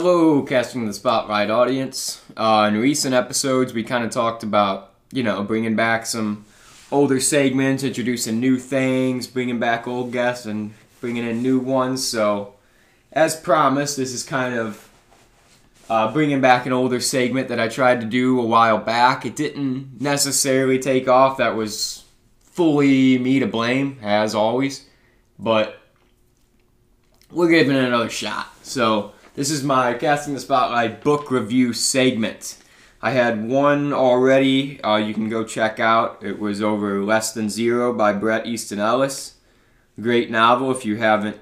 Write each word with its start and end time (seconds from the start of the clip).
Hello, 0.00 0.42
casting 0.44 0.86
the 0.86 0.92
spotlight 0.92 1.50
audience. 1.50 2.22
Uh, 2.36 2.70
in 2.72 2.80
recent 2.80 3.16
episodes, 3.16 3.72
we 3.72 3.82
kind 3.82 4.04
of 4.04 4.12
talked 4.12 4.44
about, 4.44 4.92
you 5.10 5.24
know, 5.24 5.42
bringing 5.42 5.74
back 5.74 6.06
some 6.06 6.44
older 6.92 7.18
segments, 7.18 7.82
introducing 7.82 8.38
new 8.38 8.60
things, 8.60 9.26
bringing 9.26 9.58
back 9.58 9.88
old 9.88 10.12
guests, 10.12 10.46
and 10.46 10.72
bringing 11.00 11.26
in 11.26 11.42
new 11.42 11.58
ones. 11.58 12.06
So, 12.06 12.54
as 13.10 13.34
promised, 13.34 13.96
this 13.96 14.12
is 14.12 14.22
kind 14.22 14.54
of 14.54 14.88
uh, 15.90 16.12
bringing 16.12 16.40
back 16.40 16.64
an 16.64 16.72
older 16.72 17.00
segment 17.00 17.48
that 17.48 17.58
I 17.58 17.66
tried 17.66 18.00
to 18.00 18.06
do 18.06 18.38
a 18.38 18.46
while 18.46 18.78
back. 18.78 19.26
It 19.26 19.34
didn't 19.34 20.00
necessarily 20.00 20.78
take 20.78 21.08
off. 21.08 21.38
That 21.38 21.56
was 21.56 22.04
fully 22.42 23.18
me 23.18 23.40
to 23.40 23.48
blame, 23.48 23.98
as 24.00 24.32
always. 24.32 24.86
But 25.40 25.80
we're 27.32 27.50
giving 27.50 27.74
it 27.74 27.82
another 27.82 28.10
shot. 28.10 28.46
So, 28.62 29.14
this 29.38 29.52
is 29.52 29.62
my 29.62 29.94
Casting 29.94 30.34
the 30.34 30.40
Spotlight 30.40 31.00
book 31.00 31.30
review 31.30 31.72
segment. 31.72 32.56
I 33.00 33.12
had 33.12 33.48
one 33.48 33.92
already, 33.92 34.82
uh, 34.82 34.96
you 34.96 35.14
can 35.14 35.28
go 35.28 35.44
check 35.44 35.78
out. 35.78 36.24
It 36.24 36.40
was 36.40 36.60
over 36.60 37.04
Less 37.04 37.34
Than 37.34 37.48
Zero 37.48 37.92
by 37.92 38.14
Bret 38.14 38.48
Easton 38.48 38.80
Ellis. 38.80 39.36
Great 40.00 40.28
novel 40.28 40.72
if 40.72 40.84
you 40.84 40.96
haven't 40.96 41.38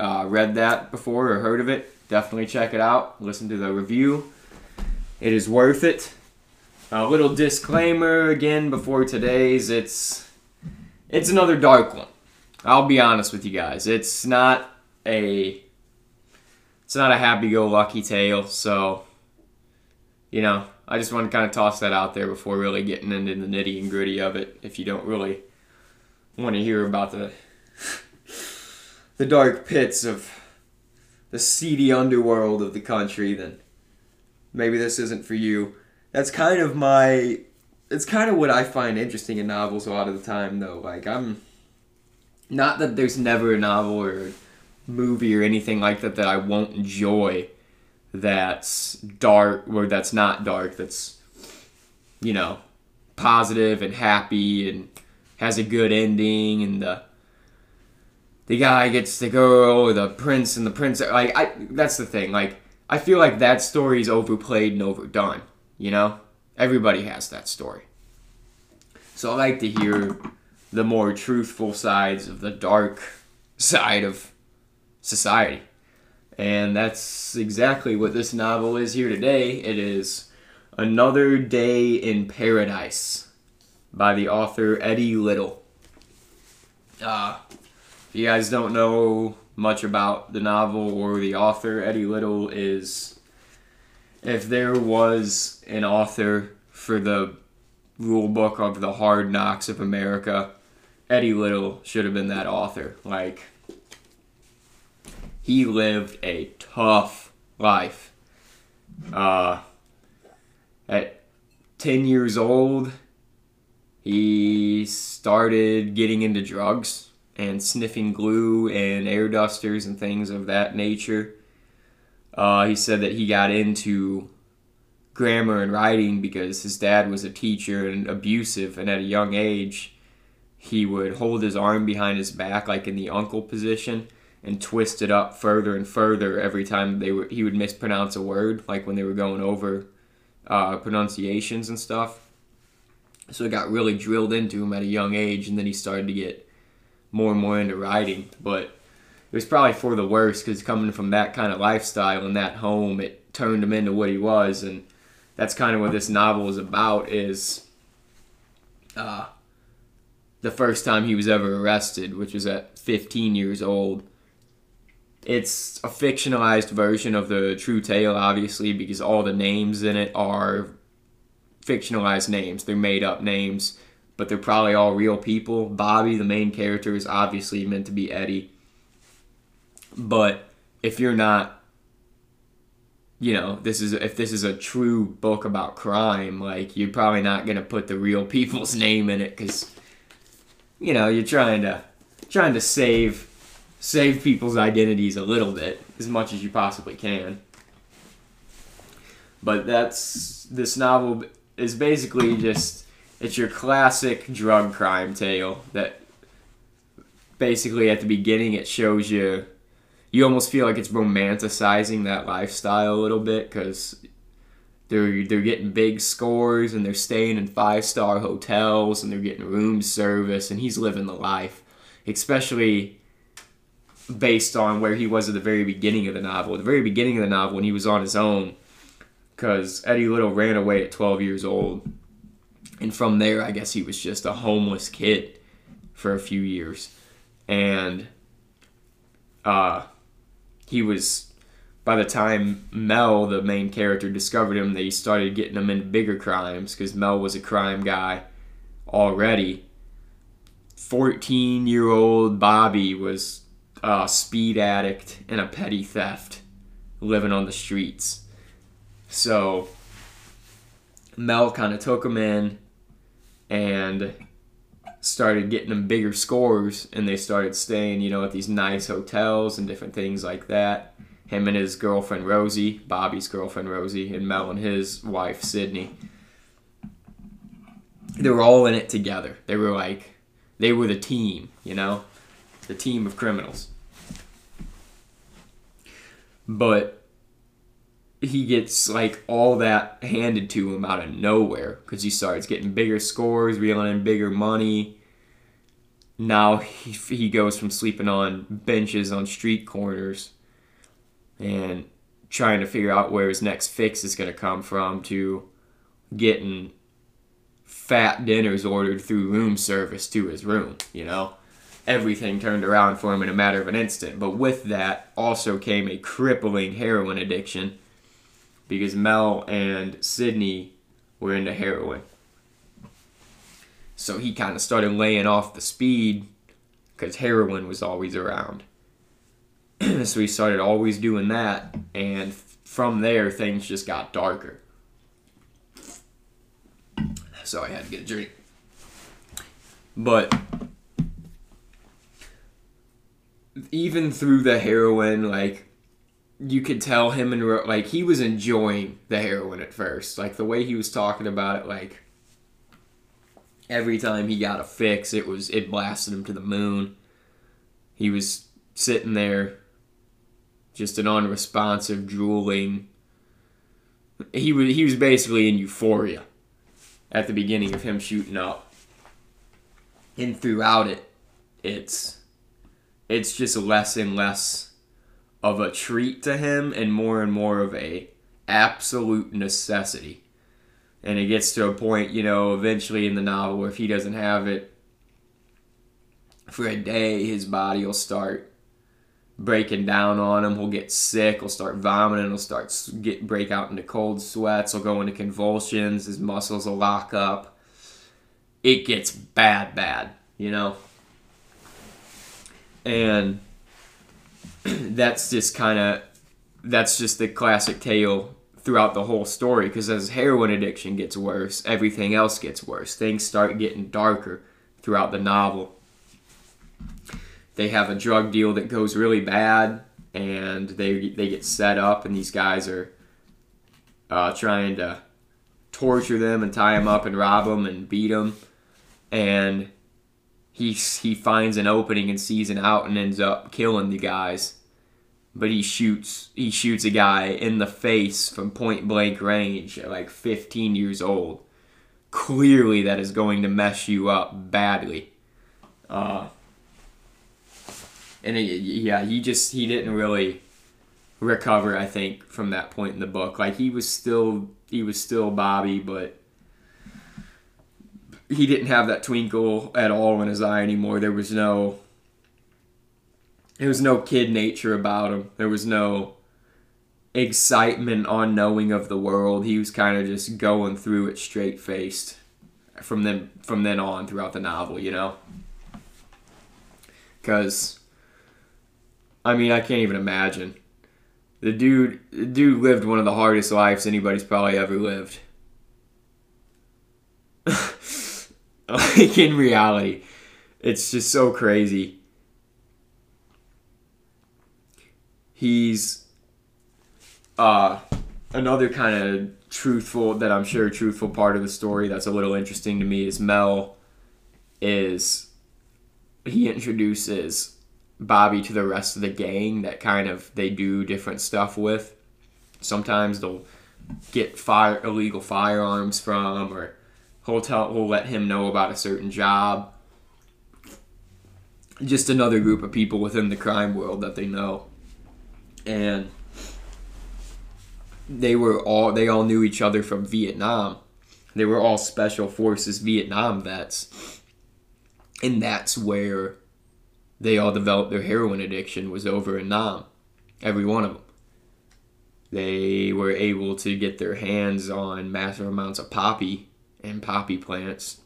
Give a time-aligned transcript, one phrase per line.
[0.00, 2.08] uh, read that before or heard of it.
[2.08, 3.22] Definitely check it out.
[3.22, 4.32] Listen to the review.
[5.20, 6.12] It is worth it.
[6.90, 9.70] A little disclaimer again before today's.
[9.70, 10.28] It's
[11.08, 12.08] it's another dark one.
[12.64, 13.86] I'll be honest with you guys.
[13.86, 14.68] It's not
[15.06, 15.62] a
[16.88, 18.46] it's not a happy-go-lucky tale.
[18.46, 19.04] So,
[20.30, 23.12] you know, I just want to kind of toss that out there before really getting
[23.12, 24.58] into the nitty and gritty of it.
[24.62, 25.40] If you don't really
[26.38, 27.30] want to hear about the
[29.18, 30.30] the dark pits of
[31.30, 33.58] the seedy underworld of the country, then
[34.54, 35.74] maybe this isn't for you.
[36.12, 37.40] That's kind of my
[37.90, 40.80] it's kind of what I find interesting in novels a lot of the time though.
[40.80, 41.42] Like I'm
[42.48, 44.32] not that there's never a novel or
[44.88, 47.48] movie or anything like that that I won't enjoy
[48.12, 51.20] that's dark or that's not dark that's
[52.20, 52.58] you know
[53.14, 54.88] positive and happy and
[55.36, 57.02] has a good ending and the
[58.46, 61.98] the guy gets the girl or oh, the prince and the prince like I that's
[61.98, 65.42] the thing like I feel like that story's overplayed and overdone
[65.78, 66.18] you know?
[66.56, 67.84] Everybody has that story.
[69.14, 70.18] So I like to hear
[70.72, 73.00] the more truthful sides of the dark
[73.56, 74.32] side of
[75.08, 75.62] society.
[76.36, 79.52] And that's exactly what this novel is here today.
[79.58, 80.30] It is
[80.76, 83.28] Another Day in Paradise
[83.92, 85.62] by the author Eddie Little.
[87.02, 92.48] Uh, if you guys don't know much about the novel or the author, Eddie Little
[92.48, 93.18] is.
[94.22, 97.36] If there was an author for the
[97.98, 100.52] rule book of the hard knocks of America,
[101.10, 102.96] Eddie Little should have been that author.
[103.04, 103.42] Like,
[105.48, 108.12] he lived a tough life.
[109.10, 109.58] Uh,
[110.86, 111.22] at
[111.78, 112.92] 10 years old,
[114.02, 120.76] he started getting into drugs and sniffing glue and air dusters and things of that
[120.76, 121.34] nature.
[122.34, 124.28] Uh, he said that he got into
[125.14, 129.32] grammar and writing because his dad was a teacher and abusive, and at a young
[129.32, 129.96] age,
[130.58, 134.08] he would hold his arm behind his back, like in the uncle position,
[134.42, 138.22] and twist it up further and further every time they were he would mispronounce a
[138.22, 139.86] word like when they were going over
[140.46, 142.20] uh, pronunciations and stuff.
[143.30, 146.06] So it got really drilled into him at a young age and then he started
[146.06, 146.48] to get
[147.12, 148.30] more and more into writing.
[148.40, 152.36] But it was probably for the worst because coming from that kind of lifestyle and
[152.36, 154.62] that home it turned him into what he was.
[154.62, 154.86] And
[155.36, 157.66] that's kind of what this novel is about is
[158.96, 159.26] uh,
[160.40, 164.02] the first time he was ever arrested which was at 15 years old
[165.28, 170.10] it's a fictionalized version of the true tale, obviously, because all the names in it
[170.14, 170.68] are
[171.64, 172.64] fictionalized names.
[172.64, 173.78] They're made up names,
[174.16, 175.66] but they're probably all real people.
[175.66, 178.50] Bobby, the main character, is obviously meant to be Eddie.
[179.98, 180.48] But
[180.82, 181.62] if you're not,
[183.20, 187.20] you know, this is if this is a true book about crime, like you're probably
[187.20, 189.70] not gonna put the real people's name in it because,
[190.80, 191.84] you know, you're trying to
[192.30, 193.28] trying to save
[193.80, 197.40] save people's identities a little bit as much as you possibly can.
[199.42, 201.24] But that's this novel
[201.56, 202.84] is basically just
[203.20, 206.00] it's your classic drug crime tale that
[207.38, 209.46] basically at the beginning it shows you
[210.10, 213.96] you almost feel like it's romanticizing that lifestyle a little bit cuz
[214.88, 219.82] they're they're getting big scores and they're staying in five-star hotels and they're getting room
[219.82, 221.62] service and he's living the life
[222.06, 222.98] especially
[224.16, 226.54] based on where he was at the very beginning of the novel.
[226.54, 228.54] At the very beginning of the novel, when he was on his own,
[229.36, 231.88] because Eddie Little ran away at 12 years old.
[232.80, 235.38] And from there, I guess he was just a homeless kid
[235.92, 236.94] for a few years.
[237.46, 238.08] And
[239.44, 239.82] uh,
[240.66, 241.32] he was,
[241.84, 246.16] by the time Mel, the main character, discovered him, they started getting him into bigger
[246.16, 248.22] crimes because Mel was a crime guy
[248.86, 249.64] already.
[250.76, 253.42] 14 year old Bobby was
[253.82, 256.42] a speed addict and a petty theft.
[257.00, 258.24] living on the streets.
[259.08, 259.68] So
[261.16, 262.58] Mel kind of took him in
[263.48, 264.14] and
[265.00, 269.58] started getting them bigger scores and they started staying, you know, at these nice hotels
[269.58, 270.94] and different things like that.
[271.26, 275.90] Him and his girlfriend Rosie, Bobby's girlfriend Rosie, and Mel and his wife Sydney.
[278.18, 279.38] They were all in it together.
[279.46, 280.16] They were like,
[280.58, 282.04] they were the team, you know,
[282.68, 283.68] the team of criminals.
[286.46, 287.02] But
[288.20, 292.72] he gets like all that handed to him out of nowhere because he starts getting
[292.72, 294.98] bigger scores, reeling in bigger money.
[296.16, 300.30] Now he, he goes from sleeping on benches on street corners
[301.38, 301.84] and
[302.28, 305.48] trying to figure out where his next fix is going to come from to
[306.16, 306.72] getting
[307.64, 311.34] fat dinners ordered through room service to his room, you know?
[311.88, 314.18] Everything turned around for him in a matter of an instant.
[314.18, 317.78] But with that also came a crippling heroin addiction
[318.68, 320.74] because Mel and Sydney
[321.18, 322.02] were into heroin.
[323.96, 326.26] So he kind of started laying off the speed
[326.94, 328.64] because heroin was always around.
[329.80, 334.60] so he started always doing that, and from there, things just got darker.
[337.44, 338.30] So I had to get a drink.
[339.96, 340.32] But
[343.70, 345.68] even through the heroin, like
[346.40, 350.18] you could tell him and like he was enjoying the heroin at first.
[350.18, 352.00] Like the way he was talking about it, like
[353.68, 356.96] every time he got a fix, it was it blasted him to the moon.
[357.94, 359.58] He was sitting there,
[360.74, 362.88] just an unresponsive, drooling.
[364.32, 366.22] He was he was basically in euphoria
[367.10, 368.72] at the beginning of him shooting up,
[370.16, 371.10] and throughout it,
[371.62, 372.17] it's
[373.08, 374.72] it's just less and less
[375.42, 378.08] of a treat to him and more and more of a
[378.46, 380.24] absolute necessity.
[381.02, 384.14] And it gets to a point, you know, eventually in the novel if he doesn't
[384.14, 384.74] have it
[386.50, 388.52] for a day, his body will start
[389.38, 390.56] breaking down on him.
[390.56, 391.40] He'll get sick.
[391.40, 392.26] He'll start vomiting.
[392.26, 394.72] He'll start get break out into cold sweats.
[394.72, 396.06] He'll go into convulsions.
[396.06, 397.56] His muscles will lock up.
[398.62, 400.76] It gets bad, bad, you know.
[402.88, 403.40] And
[404.64, 406.02] that's just kind of
[406.64, 411.62] that's just the classic tale throughout the whole story because as heroin addiction gets worse
[411.64, 412.96] everything else gets worse.
[412.96, 414.42] Things start getting darker
[414.82, 415.76] throughout the novel.
[417.54, 419.82] They have a drug deal that goes really bad
[420.14, 422.92] and they they get set up and these guys are
[424.10, 425.02] uh, trying to
[425.72, 428.36] torture them and tie them up and rob them and beat them
[429.12, 429.68] and
[430.58, 434.58] he he finds an opening and sees an out and ends up killing the guys
[435.38, 439.88] but he shoots he shoots a guy in the face from point blank range at
[439.88, 441.44] like 15 years old.
[442.10, 445.12] Clearly, that is going to mess you up badly.
[445.88, 446.28] Uh,
[448.24, 450.42] and it, yeah, he just he didn't really
[451.20, 451.76] recover.
[451.76, 455.30] I think from that point in the book, like he was still he was still
[455.30, 456.18] Bobby, but
[458.28, 461.00] he didn't have that twinkle at all in his eye anymore.
[461.00, 461.78] There was no
[463.58, 465.30] there was no kid nature about him.
[465.36, 466.14] There was no
[467.14, 469.44] excitement on knowing of the world.
[469.44, 472.16] He was kind of just going through it straight faced
[472.82, 475.16] from then from then on throughout the novel, you know.
[477.22, 477.80] Cuz
[479.24, 480.54] I mean, I can't even imagine.
[481.40, 485.18] The dude the dude lived one of the hardest lives anybody's probably ever lived.
[488.96, 490.02] like in reality,
[490.60, 491.98] it's just so crazy
[495.38, 496.04] he's
[497.38, 497.78] uh,
[498.34, 502.34] another kind of truthful that I'm sure truthful part of the story that's a little
[502.34, 503.76] interesting to me is Mel
[504.60, 505.28] is
[506.24, 507.56] he introduces
[508.00, 511.94] Bobby to the rest of the gang that kind of they do different stuff with.
[512.60, 513.44] Sometimes they'll
[514.10, 516.74] get fire illegal firearms from or
[517.28, 519.72] he'll tell will let him know about a certain job.
[521.84, 524.66] Just another group of people within the crime world that they know
[525.68, 526.10] and
[528.08, 530.78] they were all they all knew each other from Vietnam.
[531.36, 534.22] They were all special forces Vietnam vets.
[535.22, 536.36] And that's where
[537.20, 539.84] they all developed their heroin addiction was over in Nam.
[540.40, 541.02] Every one of them.
[542.30, 546.47] They were able to get their hands on massive amounts of poppy
[546.82, 548.00] and poppy plants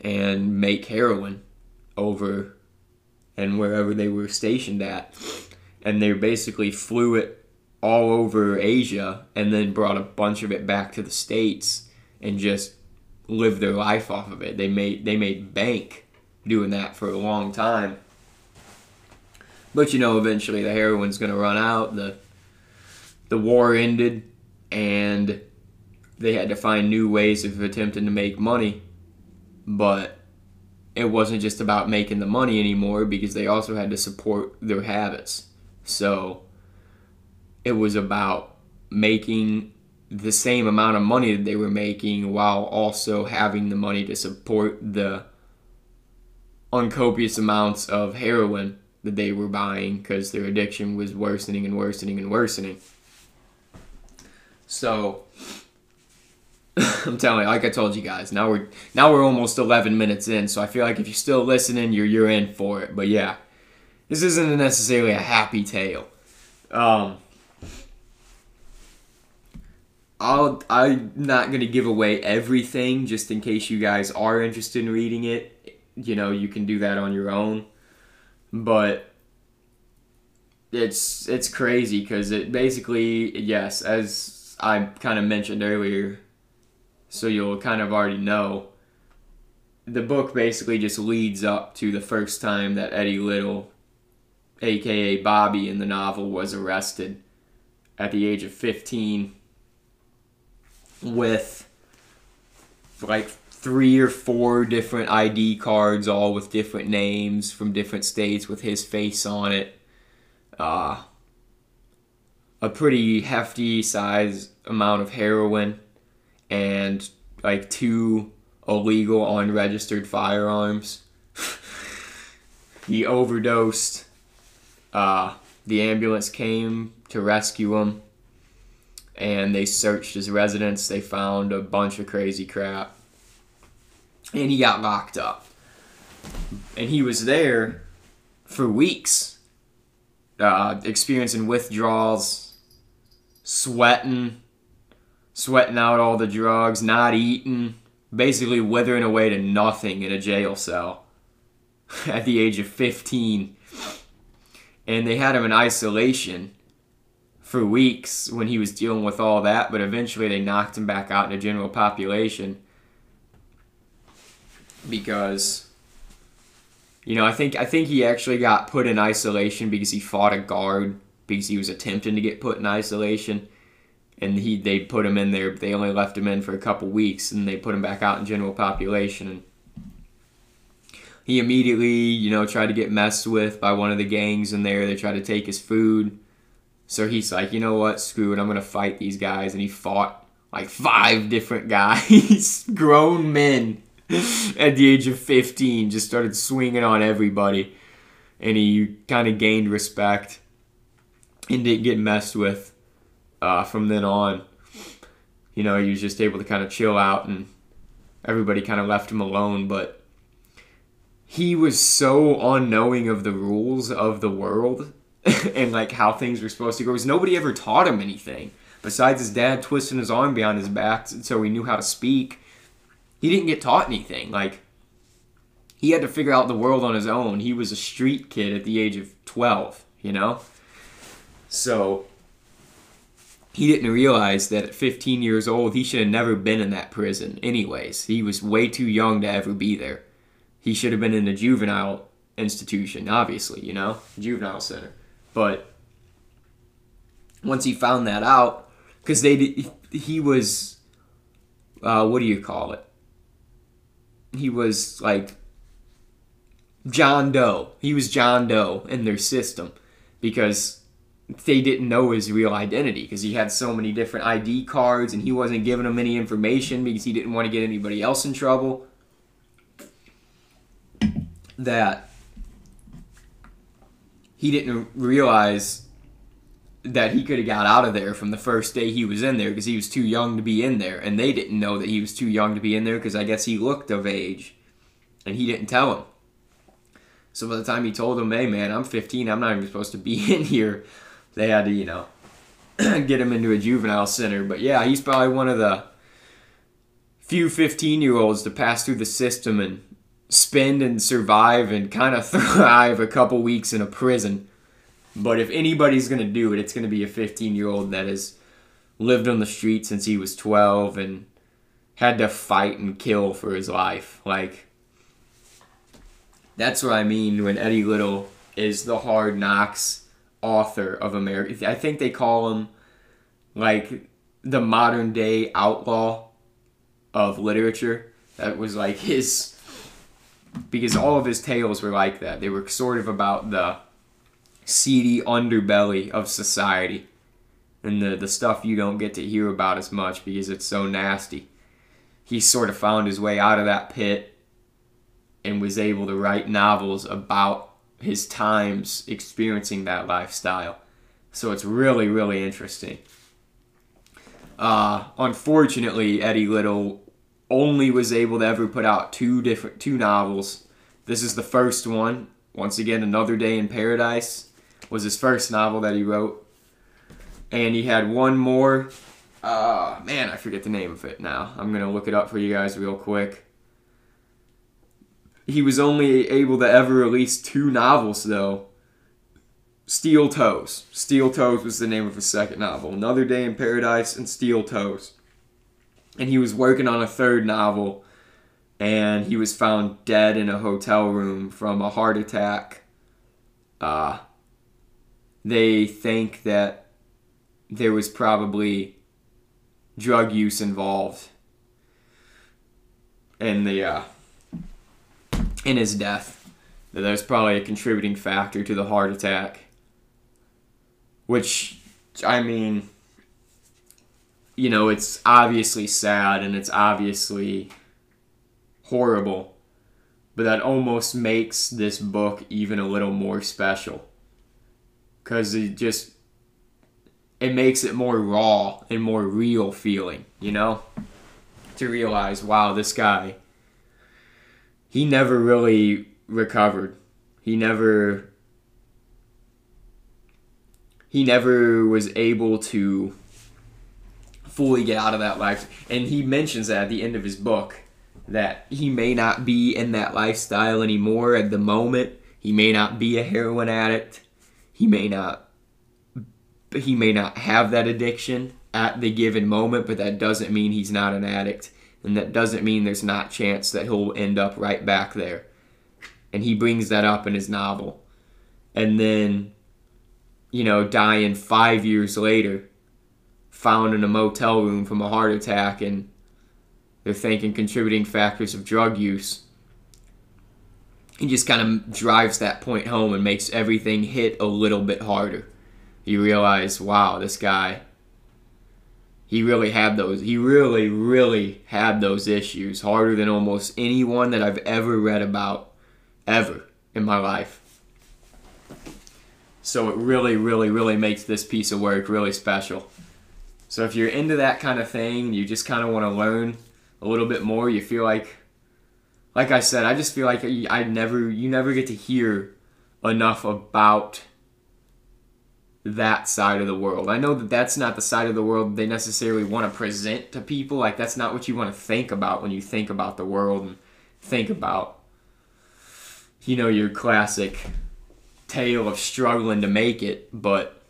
[0.00, 1.42] and make heroin
[1.96, 2.56] over
[3.36, 5.14] and wherever they were stationed at
[5.84, 7.44] and they basically flew it
[7.80, 11.88] all over Asia and then brought a bunch of it back to the states
[12.20, 12.74] and just
[13.28, 14.56] lived their life off of it.
[14.56, 16.06] They made they made bank
[16.46, 17.98] doing that for a long time.
[19.74, 21.96] But you know, eventually the heroin's to run out.
[21.96, 22.16] The
[23.28, 24.30] the war ended,
[24.70, 25.40] and
[26.22, 28.82] they had to find new ways of attempting to make money.
[29.66, 30.18] But
[30.94, 34.82] it wasn't just about making the money anymore because they also had to support their
[34.82, 35.48] habits.
[35.84, 36.42] So
[37.64, 38.56] it was about
[38.90, 39.72] making
[40.10, 44.14] the same amount of money that they were making while also having the money to
[44.14, 45.24] support the
[46.72, 52.18] uncopious amounts of heroin that they were buying because their addiction was worsening and worsening
[52.18, 52.78] and worsening.
[54.66, 55.24] So
[57.06, 60.28] I'm telling you, like I told you guys, now we're now we're almost 11 minutes
[60.28, 62.96] in, so I feel like if you're still listening, you're you're in for it.
[62.96, 63.36] But yeah,
[64.08, 66.06] this isn't necessarily a happy tale.
[66.70, 67.18] Um,
[70.18, 74.90] I'll I'm not gonna give away everything just in case you guys are interested in
[74.90, 75.78] reading it.
[75.94, 77.66] You know, you can do that on your own,
[78.50, 79.12] but
[80.70, 86.18] it's it's crazy because it basically yes, as I kind of mentioned earlier,
[87.12, 88.68] so you'll kind of already know.
[89.84, 93.70] The book basically just leads up to the first time that Eddie Little,
[94.62, 97.22] aka Bobby in the novel, was arrested
[97.98, 99.34] at the age of 15
[101.02, 101.68] with
[103.02, 108.62] like three or four different ID cards, all with different names from different states with
[108.62, 109.78] his face on it.
[110.58, 111.02] Uh,
[112.62, 115.78] a pretty hefty size amount of heroin
[116.52, 117.08] and
[117.42, 118.30] like two
[118.68, 121.00] illegal unregistered firearms.
[122.86, 124.04] he overdosed.
[124.92, 125.34] Uh,
[125.66, 128.02] the ambulance came to rescue him
[129.16, 130.88] and they searched his residence.
[130.88, 132.94] They found a bunch of crazy crap.
[134.34, 135.46] And he got locked up.
[136.76, 137.82] And he was there
[138.44, 139.38] for weeks,
[140.38, 142.58] uh, experiencing withdrawals,
[143.42, 144.42] sweating,
[145.34, 147.74] sweating out all the drugs, not eating,
[148.14, 151.04] basically withering away to nothing in a jail cell
[152.06, 153.56] at the age of 15.
[154.86, 156.54] And they had him in isolation
[157.40, 161.10] for weeks when he was dealing with all that, but eventually they knocked him back
[161.10, 162.60] out in the general population
[164.88, 165.68] because
[167.04, 170.32] you know, I think I think he actually got put in isolation because he fought
[170.32, 173.48] a guard because he was attempting to get put in isolation
[174.22, 175.50] and he they put him in there.
[175.54, 178.18] They only left him in for a couple weeks, and they put him back out
[178.18, 179.28] in general population.
[179.28, 179.42] And
[181.24, 184.62] he immediately, you know, tried to get messed with by one of the gangs in
[184.62, 184.86] there.
[184.86, 186.18] They tried to take his food,
[186.86, 189.52] so he's like, you know what, screw it, I'm gonna fight these guys.
[189.52, 196.06] And he fought like five different guys, grown men, at the age of 15, just
[196.06, 197.74] started swinging on everybody,
[198.38, 200.38] and he kind of gained respect
[201.50, 202.71] and didn't get messed with
[203.42, 204.42] uh, from then on,
[205.54, 207.48] you know, he was just able to kind of chill out and
[208.24, 209.66] everybody kind of left him alone.
[209.66, 210.00] But
[211.26, 214.92] he was so unknowing of the rules of the world
[215.54, 219.20] and like how things were supposed to go because nobody ever taught him anything besides
[219.20, 222.38] his dad twisting his arm behind his back so he knew how to speak.
[223.20, 224.30] He didn't get taught anything.
[224.30, 224.60] Like,
[225.76, 227.40] he had to figure out the world on his own.
[227.40, 230.40] He was a street kid at the age of 12, you know?
[231.48, 232.06] So,
[233.52, 236.90] he didn't realize that at 15 years old, he should have never been in that
[236.90, 238.06] prison, anyways.
[238.06, 240.04] He was way too young to ever be there.
[240.58, 244.92] He should have been in a juvenile institution, obviously, you know, juvenile center.
[245.34, 245.70] But
[247.44, 248.70] once he found that out,
[249.02, 250.78] because they he was,
[251.82, 252.84] uh, what do you call it?
[254.34, 255.34] He was like
[256.88, 257.72] John Doe.
[257.80, 259.72] He was John Doe in their system
[260.20, 260.81] because
[261.44, 265.22] they didn't know his real identity because he had so many different ID cards and
[265.22, 268.32] he wasn't giving them any information because he didn't want to get anybody else in
[268.32, 268.86] trouble.
[271.58, 272.08] That
[274.36, 275.86] he didn't realize
[276.82, 279.36] that he could have got out of there from the first day he was in
[279.36, 281.88] there because he was too young to be in there and they didn't know that
[281.88, 284.56] he was too young to be in there because I guess he looked of age
[285.24, 286.04] and he didn't tell him.
[287.32, 289.28] So by the time he told him, "Hey man, I'm 15.
[289.28, 290.84] I'm not even supposed to be in here,"
[291.34, 292.06] they had to, you know,
[292.78, 294.44] get him into a juvenile center.
[294.44, 295.84] But yeah, he's probably one of the
[297.20, 299.82] few 15 year olds to pass through the system and
[300.28, 304.48] spend and survive and kind of thrive a couple weeks in a prison
[305.14, 308.38] But if anybody's gonna do it, it's gonna be a 15 year old that has
[308.98, 311.26] lived on the street since he was 12 and
[311.96, 314.20] had to fight and kill for his life.
[314.24, 314.66] Like,
[316.56, 320.01] that's what I mean when Eddie Little is the hard knocks
[320.42, 321.68] author of America.
[321.68, 322.68] I think they call him
[323.54, 324.08] like
[324.42, 326.28] the modern day outlaw
[327.14, 328.12] of literature.
[328.36, 329.58] That was like his
[330.70, 332.40] because all of his tales were like that.
[332.40, 333.78] They were sort of about the
[334.64, 337.06] seedy underbelly of society
[337.82, 340.86] and the, the stuff you don't get to hear about as much because it's so
[340.86, 341.48] nasty.
[342.24, 344.38] He sort of found his way out of that pit
[345.44, 347.71] and was able to write novels about
[348.02, 350.78] his times experiencing that lifestyle.
[351.32, 352.98] So it's really, really interesting.
[354.58, 357.02] Uh, unfortunately, Eddie Little
[357.48, 360.66] only was able to ever put out two different two novels.
[361.06, 362.28] This is the first one.
[362.54, 364.50] Once again, Another Day in Paradise
[364.90, 366.46] was his first novel that he wrote,
[367.50, 368.90] and he had one more.
[369.42, 371.54] Uh, man, I forget the name of it now.
[371.56, 373.44] I'm gonna look it up for you guys real quick.
[375.46, 378.66] He was only able to ever release two novels though.
[379.86, 380.86] Steel Toes.
[380.92, 382.92] Steel Toes was the name of his second novel.
[382.92, 385.12] Another Day in Paradise and Steel Toes
[386.18, 388.04] and he was working on a third novel
[388.78, 392.82] and he was found dead in a hotel room from a heart attack
[393.80, 394.18] uh,
[395.44, 396.86] they think that
[397.70, 398.96] there was probably
[399.98, 401.28] drug use involved
[403.40, 404.02] in the uh,
[405.64, 406.50] in his death
[406.92, 409.60] that was probably a contributing factor to the heart attack
[411.26, 411.78] which
[412.26, 412.88] i mean
[414.56, 417.70] you know, it's obviously sad and it's obviously
[418.84, 419.56] horrible,
[420.36, 424.06] but that almost makes this book even a little more special.
[425.22, 426.12] Because it just,
[427.40, 430.82] it makes it more raw and more real feeling, you know?
[431.76, 433.36] To realize, wow, this guy,
[434.92, 436.98] he never really recovered.
[437.40, 438.30] He never,
[441.08, 443.16] he never was able to
[444.44, 445.86] fully get out of that life.
[445.88, 447.80] And he mentions that at the end of his book
[448.28, 452.12] that he may not be in that lifestyle anymore at the moment.
[452.38, 454.20] He may not be a heroin addict.
[454.74, 455.48] He may not
[456.74, 460.92] he may not have that addiction at the given moment, but that doesn't mean he's
[460.92, 461.70] not an addict.
[462.04, 465.46] And that doesn't mean there's not chance that he'll end up right back there.
[466.32, 468.02] And he brings that up in his novel.
[468.74, 469.52] And then,
[470.50, 472.68] you know, dying five years later
[473.50, 476.08] found in a motel room from a heart attack and
[477.04, 479.42] they're thinking contributing factors of drug use.
[481.18, 485.02] He just kind of drives that point home and makes everything hit a little bit
[485.02, 485.46] harder.
[486.04, 487.82] You realize, wow, this guy,
[489.32, 494.42] he really had those, he really, really had those issues harder than almost anyone that
[494.42, 495.72] I've ever read about,
[496.26, 497.80] ever in my life.
[499.62, 502.90] So it really, really, really makes this piece of work really special.
[503.70, 506.58] So if you're into that kind of thing, you just kind of want to learn
[507.00, 507.70] a little bit more.
[507.70, 508.36] You feel like,
[509.34, 512.54] like I said, I just feel like I never, you never get to hear
[513.02, 514.24] enough about
[515.84, 517.08] that side of the world.
[517.08, 520.32] I know that that's not the side of the world they necessarily want to present
[520.32, 520.78] to people.
[520.78, 523.62] Like that's not what you want to think about when you think about the world
[523.62, 523.76] and
[524.20, 525.00] think about,
[526.44, 527.58] you know, your classic
[528.46, 530.82] tale of struggling to make it, but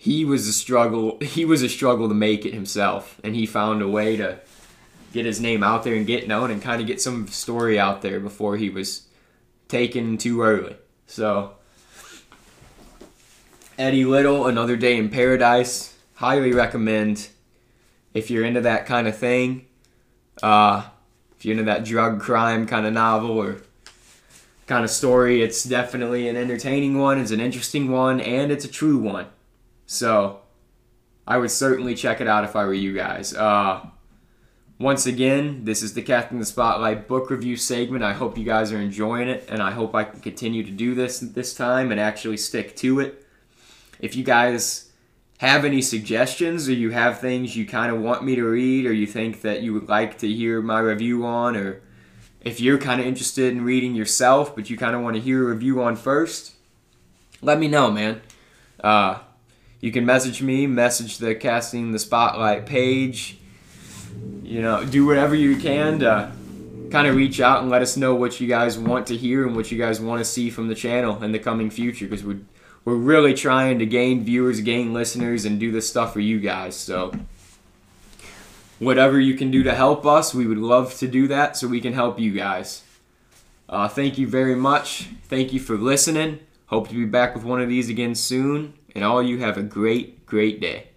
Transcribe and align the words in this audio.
he 0.00 0.24
was 0.24 0.46
a 0.46 0.52
struggle 0.52 1.18
he 1.20 1.44
was 1.44 1.62
a 1.62 1.68
struggle 1.68 2.08
to 2.08 2.14
make 2.14 2.46
it 2.46 2.54
himself 2.54 3.20
and 3.22 3.34
he 3.34 3.44
found 3.44 3.82
a 3.82 3.88
way 3.88 4.16
to 4.16 4.38
get 5.12 5.26
his 5.26 5.40
name 5.40 5.62
out 5.62 5.82
there 5.82 5.94
and 5.94 6.06
get 6.06 6.28
known 6.28 6.50
and 6.50 6.62
kind 6.62 6.80
of 6.80 6.86
get 6.86 7.00
some 7.00 7.26
story 7.26 7.78
out 7.78 8.00
there 8.00 8.20
before 8.20 8.56
he 8.56 8.70
was 8.70 9.06
taken 9.66 10.16
too 10.16 10.40
early 10.40 10.76
so 11.06 11.52
eddie 13.78 14.04
little 14.04 14.46
another 14.46 14.76
day 14.76 14.96
in 14.96 15.08
paradise 15.08 15.94
highly 16.14 16.52
recommend 16.52 17.28
if 18.12 18.30
you're 18.30 18.44
into 18.44 18.60
that 18.60 18.86
kind 18.86 19.06
of 19.08 19.16
thing 19.16 19.64
uh, 20.42 20.84
if 21.36 21.44
you're 21.44 21.52
into 21.52 21.64
that 21.64 21.84
drug 21.84 22.20
crime 22.20 22.66
kind 22.66 22.86
of 22.86 22.92
novel 22.92 23.30
or 23.30 23.62
kind 24.66 24.84
of 24.84 24.90
story 24.90 25.42
it's 25.42 25.64
definitely 25.64 26.28
an 26.28 26.36
entertaining 26.36 26.98
one 26.98 27.18
it's 27.18 27.30
an 27.30 27.40
interesting 27.40 27.90
one 27.90 28.20
and 28.20 28.52
it's 28.52 28.64
a 28.64 28.68
true 28.68 28.98
one 28.98 29.26
so 29.86 30.40
I 31.28 31.36
would 31.36 31.50
certainly 31.50 31.94
check 31.94 32.22
it 32.22 32.26
out 32.26 32.44
if 32.44 32.56
I 32.56 32.64
were 32.64 32.72
you 32.72 32.94
guys. 32.94 33.34
Uh, 33.34 33.86
once 34.78 35.04
again, 35.04 35.66
this 35.66 35.82
is 35.82 35.92
the 35.92 36.00
Casting 36.00 36.38
the 36.38 36.46
Spotlight 36.46 37.06
book 37.06 37.28
review 37.28 37.54
segment. 37.54 38.02
I 38.02 38.14
hope 38.14 38.38
you 38.38 38.44
guys 38.44 38.72
are 38.72 38.80
enjoying 38.80 39.28
it, 39.28 39.44
and 39.46 39.62
I 39.62 39.72
hope 39.72 39.94
I 39.94 40.04
can 40.04 40.20
continue 40.20 40.64
to 40.64 40.70
do 40.70 40.94
this 40.94 41.20
this 41.20 41.52
time 41.54 41.92
and 41.92 42.00
actually 42.00 42.38
stick 42.38 42.76
to 42.76 43.00
it. 43.00 43.26
If 44.00 44.16
you 44.16 44.24
guys 44.24 44.88
have 45.38 45.64
any 45.64 45.80
suggestions 45.80 46.68
or 46.68 46.72
you 46.72 46.90
have 46.90 47.20
things 47.20 47.56
you 47.56 47.64
kind 47.64 47.92
of 47.92 48.00
want 48.00 48.24
me 48.24 48.34
to 48.34 48.44
read 48.44 48.86
or 48.86 48.92
you 48.92 49.06
think 49.06 49.40
that 49.42 49.62
you 49.62 49.72
would 49.72 49.88
like 49.88 50.18
to 50.18 50.28
hear 50.28 50.60
my 50.60 50.80
review 50.80 51.24
on 51.24 51.56
or 51.56 51.80
if 52.40 52.60
you're 52.60 52.78
kind 52.78 53.00
of 53.00 53.06
interested 53.06 53.52
in 53.52 53.64
reading 53.64 53.94
yourself 53.94 54.54
but 54.54 54.68
you 54.68 54.76
kind 54.76 54.96
of 54.96 55.02
want 55.02 55.14
to 55.14 55.22
hear 55.22 55.48
a 55.48 55.52
review 55.54 55.80
on 55.82 55.94
first, 55.94 56.54
let 57.40 57.58
me 57.58 57.68
know, 57.68 57.90
man. 57.90 58.20
Uh, 58.82 59.18
you 59.80 59.92
can 59.92 60.04
message 60.04 60.42
me, 60.42 60.66
message 60.66 61.18
the 61.18 61.36
casting 61.36 61.92
the 61.92 61.98
spotlight 62.00 62.66
page. 62.66 63.38
You 64.42 64.60
know, 64.60 64.84
do 64.84 65.06
whatever 65.06 65.36
you 65.36 65.56
can 65.56 66.00
to 66.00 66.32
kind 66.90 67.06
of 67.06 67.14
reach 67.14 67.40
out 67.40 67.60
and 67.60 67.70
let 67.70 67.82
us 67.82 67.96
know 67.96 68.14
what 68.14 68.40
you 68.40 68.48
guys 68.48 68.78
want 68.78 69.06
to 69.08 69.16
hear 69.16 69.46
and 69.46 69.54
what 69.54 69.70
you 69.70 69.78
guys 69.78 70.00
want 70.00 70.20
to 70.20 70.24
see 70.24 70.50
from 70.50 70.68
the 70.68 70.74
channel 70.74 71.22
in 71.22 71.30
the 71.32 71.38
coming 71.38 71.70
future 71.70 72.06
because 72.06 72.24
we're 72.24 72.40
we're 72.88 72.94
really 72.94 73.34
trying 73.34 73.78
to 73.80 73.84
gain 73.84 74.24
viewers, 74.24 74.62
gain 74.62 74.94
listeners, 74.94 75.44
and 75.44 75.60
do 75.60 75.70
this 75.70 75.86
stuff 75.86 76.14
for 76.14 76.20
you 76.20 76.40
guys. 76.40 76.74
So 76.74 77.12
whatever 78.78 79.20
you 79.20 79.34
can 79.34 79.50
do 79.50 79.62
to 79.64 79.74
help 79.74 80.06
us, 80.06 80.32
we 80.32 80.46
would 80.46 80.56
love 80.56 80.94
to 80.94 81.06
do 81.06 81.28
that 81.28 81.54
so 81.54 81.68
we 81.68 81.82
can 81.82 81.92
help 81.92 82.18
you 82.18 82.32
guys. 82.32 82.82
Uh, 83.68 83.88
thank 83.88 84.16
you 84.16 84.26
very 84.26 84.54
much. 84.56 85.10
Thank 85.24 85.52
you 85.52 85.60
for 85.60 85.76
listening. 85.76 86.38
Hope 86.68 86.88
to 86.88 86.94
be 86.94 87.04
back 87.04 87.34
with 87.34 87.44
one 87.44 87.60
of 87.60 87.68
these 87.68 87.90
again 87.90 88.14
soon. 88.14 88.72
And 88.94 89.04
all 89.04 89.22
you 89.22 89.40
have 89.40 89.58
a 89.58 89.62
great, 89.62 90.24
great 90.24 90.58
day. 90.58 90.87